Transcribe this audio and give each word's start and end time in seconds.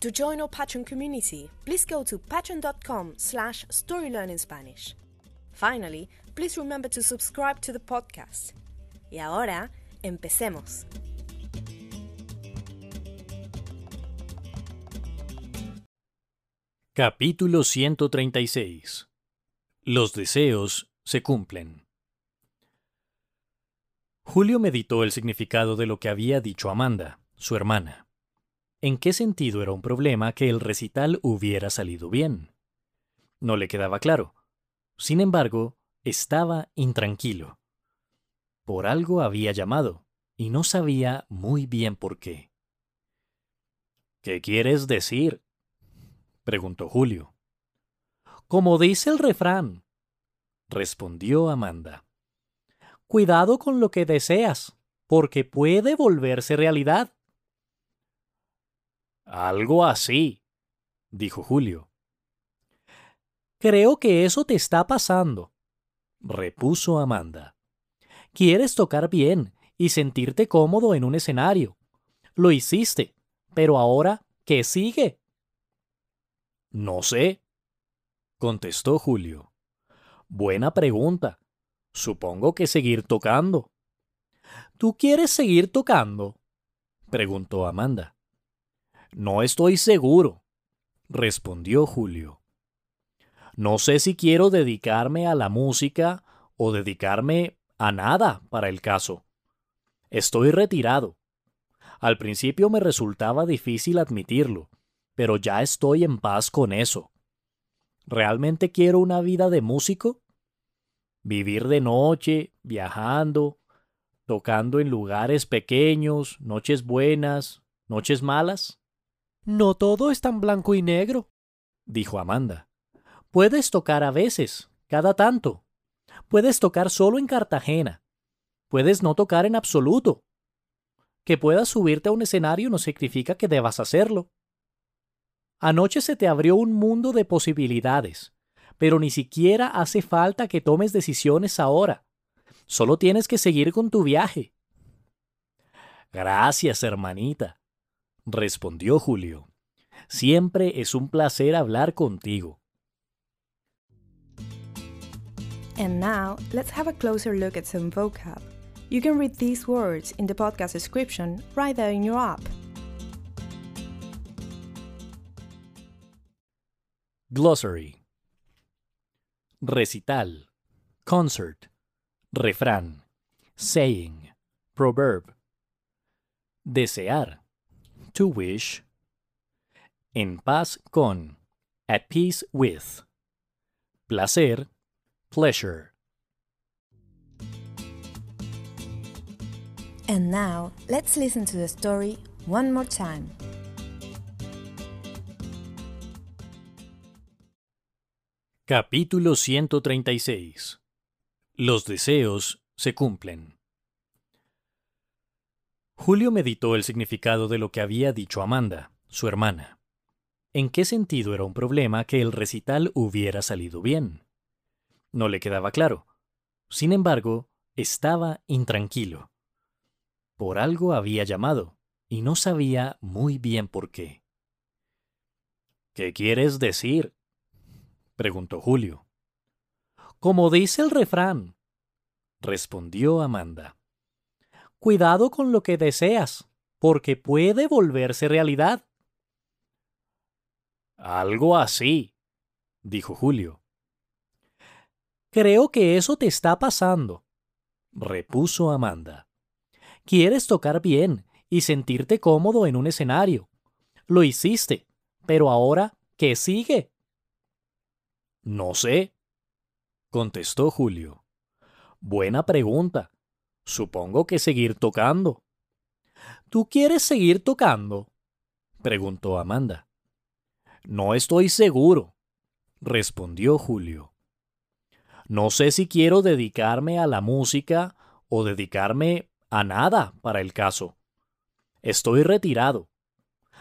To 0.00 0.12
join 0.12 0.40
our 0.40 0.48
Patreon 0.48 0.86
community, 0.86 1.50
please 1.64 1.84
go 1.84 2.04
to 2.04 2.18
patreon.com 2.18 3.14
slash 3.16 3.66
storylearningspanish. 3.66 4.94
Finally, 5.50 6.08
please 6.36 6.56
remember 6.56 6.88
to 6.88 7.02
subscribe 7.02 7.60
to 7.62 7.72
the 7.72 7.80
podcast. 7.80 8.52
Y 9.10 9.18
ahora, 9.18 9.72
empecemos. 10.04 10.86
Capítulo 16.94 17.64
136 17.64 19.08
Los 19.82 20.12
deseos 20.12 20.90
se 21.04 21.22
cumplen. 21.22 21.86
Julio 24.22 24.60
meditó 24.60 25.02
el 25.02 25.10
significado 25.10 25.74
de 25.74 25.86
lo 25.86 25.98
que 25.98 26.08
había 26.08 26.40
dicho 26.40 26.70
Amanda, 26.70 27.18
su 27.36 27.56
hermana. 27.56 28.07
¿En 28.80 28.96
qué 28.96 29.12
sentido 29.12 29.60
era 29.62 29.72
un 29.72 29.82
problema 29.82 30.32
que 30.32 30.48
el 30.48 30.60
recital 30.60 31.18
hubiera 31.22 31.68
salido 31.68 32.10
bien? 32.10 32.52
No 33.40 33.56
le 33.56 33.66
quedaba 33.66 33.98
claro. 33.98 34.36
Sin 34.96 35.20
embargo, 35.20 35.76
estaba 36.04 36.70
intranquilo. 36.76 37.58
Por 38.64 38.86
algo 38.86 39.20
había 39.20 39.50
llamado, 39.50 40.04
y 40.36 40.50
no 40.50 40.62
sabía 40.62 41.26
muy 41.28 41.66
bien 41.66 41.96
por 41.96 42.18
qué. 42.18 42.52
¿Qué 44.22 44.40
quieres 44.40 44.86
decir? 44.86 45.42
preguntó 46.44 46.88
Julio. 46.88 47.34
Como 48.46 48.78
dice 48.78 49.10
el 49.10 49.18
refrán, 49.18 49.84
respondió 50.68 51.50
Amanda. 51.50 52.06
Cuidado 53.08 53.58
con 53.58 53.80
lo 53.80 53.90
que 53.90 54.06
deseas, 54.06 54.78
porque 55.06 55.44
puede 55.44 55.96
volverse 55.96 56.56
realidad. 56.56 57.14
Algo 59.28 59.84
así, 59.84 60.42
dijo 61.10 61.42
Julio. 61.42 61.90
Creo 63.58 63.98
que 63.98 64.24
eso 64.24 64.46
te 64.46 64.54
está 64.54 64.86
pasando, 64.86 65.52
repuso 66.18 66.98
Amanda. 66.98 67.54
Quieres 68.32 68.74
tocar 68.74 69.10
bien 69.10 69.52
y 69.76 69.90
sentirte 69.90 70.48
cómodo 70.48 70.94
en 70.94 71.04
un 71.04 71.14
escenario. 71.14 71.76
Lo 72.36 72.52
hiciste, 72.52 73.14
pero 73.52 73.76
ahora, 73.76 74.24
¿qué 74.46 74.64
sigue? 74.64 75.20
No 76.70 77.02
sé, 77.02 77.42
contestó 78.38 78.98
Julio. 78.98 79.52
Buena 80.28 80.72
pregunta. 80.72 81.38
Supongo 81.92 82.54
que 82.54 82.66
seguir 82.66 83.02
tocando. 83.02 83.70
¿Tú 84.78 84.96
quieres 84.96 85.30
seguir 85.30 85.70
tocando? 85.70 86.40
preguntó 87.10 87.66
Amanda. 87.66 88.17
No 89.12 89.42
estoy 89.42 89.76
seguro, 89.76 90.44
respondió 91.08 91.86
Julio. 91.86 92.42
No 93.56 93.78
sé 93.78 93.98
si 93.98 94.14
quiero 94.14 94.50
dedicarme 94.50 95.26
a 95.26 95.34
la 95.34 95.48
música 95.48 96.22
o 96.56 96.72
dedicarme 96.72 97.58
a 97.78 97.92
nada 97.92 98.42
para 98.50 98.68
el 98.68 98.80
caso. 98.80 99.24
Estoy 100.10 100.50
retirado. 100.50 101.16
Al 102.00 102.18
principio 102.18 102.70
me 102.70 102.80
resultaba 102.80 103.46
difícil 103.46 103.98
admitirlo, 103.98 104.70
pero 105.14 105.36
ya 105.36 105.62
estoy 105.62 106.04
en 106.04 106.18
paz 106.18 106.50
con 106.50 106.72
eso. 106.72 107.10
¿Realmente 108.06 108.70
quiero 108.70 109.00
una 109.00 109.20
vida 109.20 109.50
de 109.50 109.60
músico? 109.60 110.22
Vivir 111.22 111.66
de 111.66 111.80
noche, 111.80 112.54
viajando, 112.62 113.58
tocando 114.24 114.78
en 114.78 114.88
lugares 114.88 115.46
pequeños, 115.46 116.40
noches 116.40 116.84
buenas, 116.84 117.62
noches 117.88 118.22
malas. 118.22 118.78
No 119.48 119.74
todo 119.74 120.10
es 120.10 120.20
tan 120.20 120.42
blanco 120.42 120.74
y 120.74 120.82
negro, 120.82 121.30
dijo 121.86 122.18
Amanda. 122.18 122.68
Puedes 123.30 123.70
tocar 123.70 124.04
a 124.04 124.10
veces, 124.10 124.68
cada 124.88 125.14
tanto. 125.14 125.64
Puedes 126.28 126.60
tocar 126.60 126.90
solo 126.90 127.18
en 127.18 127.26
Cartagena. 127.26 128.02
Puedes 128.68 129.02
no 129.02 129.14
tocar 129.14 129.46
en 129.46 129.56
absoluto. 129.56 130.22
Que 131.24 131.38
puedas 131.38 131.70
subirte 131.70 132.10
a 132.10 132.12
un 132.12 132.20
escenario 132.20 132.68
no 132.68 132.76
significa 132.76 133.36
que 133.36 133.48
debas 133.48 133.80
hacerlo. 133.80 134.28
Anoche 135.60 136.02
se 136.02 136.14
te 136.14 136.28
abrió 136.28 136.54
un 136.54 136.74
mundo 136.74 137.12
de 137.12 137.24
posibilidades, 137.24 138.34
pero 138.76 138.98
ni 138.98 139.08
siquiera 139.08 139.68
hace 139.68 140.02
falta 140.02 140.46
que 140.46 140.60
tomes 140.60 140.92
decisiones 140.92 141.58
ahora. 141.58 142.04
Solo 142.66 142.98
tienes 142.98 143.26
que 143.26 143.38
seguir 143.38 143.72
con 143.72 143.88
tu 143.88 144.02
viaje. 144.02 144.52
Gracias, 146.12 146.82
hermanita, 146.82 147.57
respondió 148.30 148.98
Julio. 148.98 149.48
Siempre 150.08 150.80
es 150.80 150.94
un 150.94 151.08
placer 151.08 151.54
hablar 151.54 151.94
contigo. 151.94 152.60
And 155.76 156.00
now, 156.00 156.36
let's 156.52 156.70
have 156.70 156.88
a 156.88 156.92
closer 156.92 157.34
look 157.36 157.56
at 157.56 157.66
some 157.66 157.90
vocab. 157.90 158.40
You 158.90 159.00
can 159.00 159.18
read 159.18 159.36
these 159.36 159.68
words 159.68 160.12
in 160.18 160.26
the 160.26 160.34
podcast 160.34 160.72
description 160.72 161.42
right 161.54 161.76
there 161.76 161.92
in 161.92 162.02
your 162.02 162.18
app. 162.18 162.40
Glossary 167.32 168.02
Recital 169.60 170.46
Concert 171.04 171.68
Refrán 172.34 173.02
Saying 173.56 174.30
Proverb 174.74 175.34
Desear 176.66 177.38
to 178.14 178.26
wish, 178.26 178.82
en 180.14 180.38
paz 180.38 180.78
con, 180.90 181.36
at 181.88 182.08
peace 182.08 182.44
with, 182.52 183.02
placer, 184.08 184.66
pleasure. 185.30 185.92
And 190.08 190.30
now, 190.30 190.72
let's 190.88 191.18
listen 191.18 191.44
to 191.46 191.58
the 191.58 191.68
story 191.68 192.18
one 192.46 192.72
more 192.72 192.86
time. 192.86 193.30
Capítulo 198.66 199.34
136 199.34 200.78
Los 201.56 201.84
deseos 201.84 202.62
se 202.76 202.94
cumplen. 202.94 203.57
Julio 206.00 206.30
meditó 206.30 206.76
el 206.76 206.84
significado 206.84 207.48
de 207.48 207.58
lo 207.58 207.72
que 207.72 207.80
había 207.80 208.12
dicho 208.12 208.40
Amanda, 208.40 208.92
su 209.08 209.26
hermana. 209.26 209.80
¿En 210.52 210.70
qué 210.70 210.84
sentido 210.84 211.34
era 211.34 211.42
un 211.42 211.52
problema 211.52 212.04
que 212.04 212.22
el 212.22 212.30
recital 212.30 212.92
hubiera 212.94 213.42
salido 213.42 213.82
bien? 213.82 214.24
No 215.10 215.28
le 215.28 215.40
quedaba 215.40 215.72
claro. 215.72 216.06
Sin 216.70 216.92
embargo, 216.92 217.50
estaba 217.74 218.42
intranquilo. 218.46 219.32
Por 220.36 220.60
algo 220.60 220.94
había 220.94 221.24
llamado, 221.24 221.76
y 222.08 222.22
no 222.22 222.36
sabía 222.36 222.96
muy 223.00 223.38
bien 223.38 223.66
por 223.66 223.90
qué. 223.90 224.22
¿Qué 225.94 226.12
quieres 226.12 226.60
decir? 226.60 227.12
preguntó 228.14 228.60
Julio. 228.60 229.04
Como 230.20 230.48
dice 230.48 230.80
el 230.80 230.90
refrán, 230.90 231.56
respondió 232.40 233.20
Amanda. 233.20 233.77
Cuidado 234.78 235.30
con 235.30 235.50
lo 235.52 235.62
que 235.62 235.76
deseas, 235.76 236.48
porque 236.78 237.16
puede 237.16 237.66
volverse 237.66 238.28
realidad. 238.28 238.86
Algo 240.96 241.56
así, 241.56 242.14
dijo 242.82 243.14
Julio. 243.14 243.60
Creo 245.30 245.68
que 245.70 245.96
eso 245.96 246.16
te 246.16 246.26
está 246.26 246.58
pasando, 246.58 247.24
repuso 247.92 248.70
Amanda. 248.70 249.28
Quieres 250.04 250.46
tocar 250.46 250.80
bien 250.80 251.26
y 251.50 251.62
sentirte 251.62 252.20
cómodo 252.20 252.66
en 252.66 252.76
un 252.76 252.86
escenario. 252.86 253.48
Lo 254.06 254.22
hiciste, 254.22 254.86
pero 255.26 255.50
ahora, 255.50 255.98
¿qué 256.16 256.34
sigue? 256.34 256.92
No 258.42 258.74
sé, 258.74 259.14
contestó 260.10 260.70
Julio. 260.70 261.24
Buena 262.00 262.46
pregunta. 262.46 263.10
Supongo 263.68 264.26
que 264.26 264.38
seguir 264.38 264.76
tocando. 264.76 265.42
¿Tú 266.48 266.70
quieres 266.70 267.02
seguir 267.02 267.44
tocando? 267.44 268.08
preguntó 268.80 269.38
Amanda. 269.38 269.86
No 270.84 271.14
estoy 271.14 271.50
seguro, 271.50 272.14
respondió 272.80 273.58
Julio. 273.58 274.14
No 275.26 275.50
sé 275.50 275.70
si 275.70 275.86
quiero 275.86 276.22
dedicarme 276.22 276.98
a 276.98 277.06
la 277.06 277.20
música 277.20 277.94
o 278.30 278.42
dedicarme 278.42 279.28
a 279.50 279.64
nada 279.64 280.14
para 280.22 280.40
el 280.40 280.54
caso. 280.54 280.96
Estoy 281.82 282.22
retirado. 282.22 282.88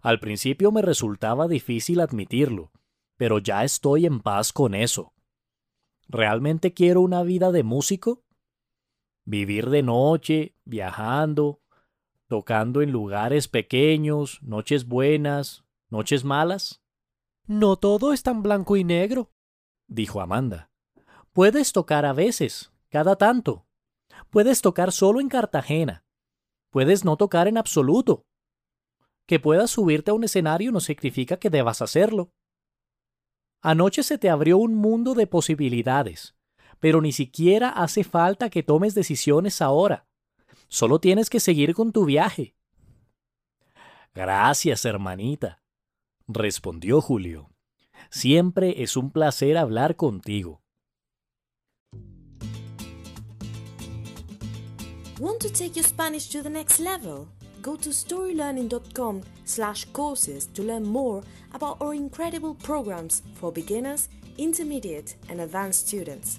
Al 0.00 0.20
principio 0.20 0.70
me 0.70 0.80
resultaba 0.80 1.48
difícil 1.48 1.98
admitirlo, 1.98 2.70
pero 3.16 3.40
ya 3.40 3.64
estoy 3.64 4.06
en 4.06 4.20
paz 4.20 4.52
con 4.52 4.76
eso. 4.76 5.12
¿Realmente 6.06 6.72
quiero 6.72 7.00
una 7.00 7.24
vida 7.24 7.50
de 7.50 7.64
músico? 7.64 8.22
Vivir 9.30 9.68
de 9.68 9.82
noche, 9.82 10.54
viajando, 10.64 11.60
tocando 12.28 12.80
en 12.80 12.92
lugares 12.92 13.46
pequeños, 13.46 14.42
noches 14.42 14.86
buenas, 14.86 15.66
noches 15.90 16.24
malas. 16.24 16.82
No 17.46 17.76
todo 17.76 18.14
es 18.14 18.22
tan 18.22 18.42
blanco 18.42 18.78
y 18.78 18.84
negro, 18.84 19.30
dijo 19.86 20.22
Amanda. 20.22 20.70
Puedes 21.34 21.74
tocar 21.74 22.06
a 22.06 22.14
veces, 22.14 22.72
cada 22.88 23.16
tanto. 23.16 23.66
Puedes 24.30 24.62
tocar 24.62 24.92
solo 24.92 25.20
en 25.20 25.28
Cartagena. 25.28 26.06
Puedes 26.70 27.04
no 27.04 27.18
tocar 27.18 27.48
en 27.48 27.58
absoluto. 27.58 28.24
Que 29.26 29.38
puedas 29.38 29.70
subirte 29.70 30.10
a 30.10 30.14
un 30.14 30.24
escenario 30.24 30.72
no 30.72 30.80
significa 30.80 31.36
que 31.36 31.50
debas 31.50 31.82
hacerlo. 31.82 32.32
Anoche 33.60 34.02
se 34.02 34.16
te 34.16 34.30
abrió 34.30 34.56
un 34.56 34.74
mundo 34.74 35.12
de 35.12 35.26
posibilidades, 35.26 36.37
pero 36.80 37.00
ni 37.00 37.12
siquiera 37.12 37.70
hace 37.70 38.04
falta 38.04 38.50
que 38.50 38.62
tomes 38.62 38.94
decisiones 38.94 39.60
ahora. 39.62 40.06
Solo 40.68 40.98
tienes 40.98 41.30
que 41.30 41.40
seguir 41.40 41.74
con 41.74 41.92
tu 41.92 42.04
viaje. 42.04 42.54
Gracias, 44.14 44.84
hermanita, 44.84 45.62
respondió 46.26 47.00
Julio. 47.00 47.50
Siempre 48.10 48.82
es 48.82 48.96
un 48.96 49.10
placer 49.10 49.56
hablar 49.56 49.96
contigo. 49.96 50.62
Want 55.20 55.40
to 55.40 55.50
take 55.50 55.74
your 55.74 55.84
Spanish 55.84 56.28
to 56.28 56.42
the 56.42 56.50
next 56.50 56.78
level? 56.78 57.26
Go 57.60 57.76
to 57.76 57.90
storylearning.com 57.90 59.22
slash 59.44 59.84
courses 59.92 60.46
to 60.54 60.62
learn 60.62 60.84
more 60.86 61.22
about 61.54 61.80
our 61.80 61.92
incredible 61.92 62.54
programs 62.54 63.22
for 63.34 63.52
beginners, 63.52 64.08
intermediate 64.36 65.16
and 65.28 65.40
advanced 65.40 65.88
students. 65.88 66.38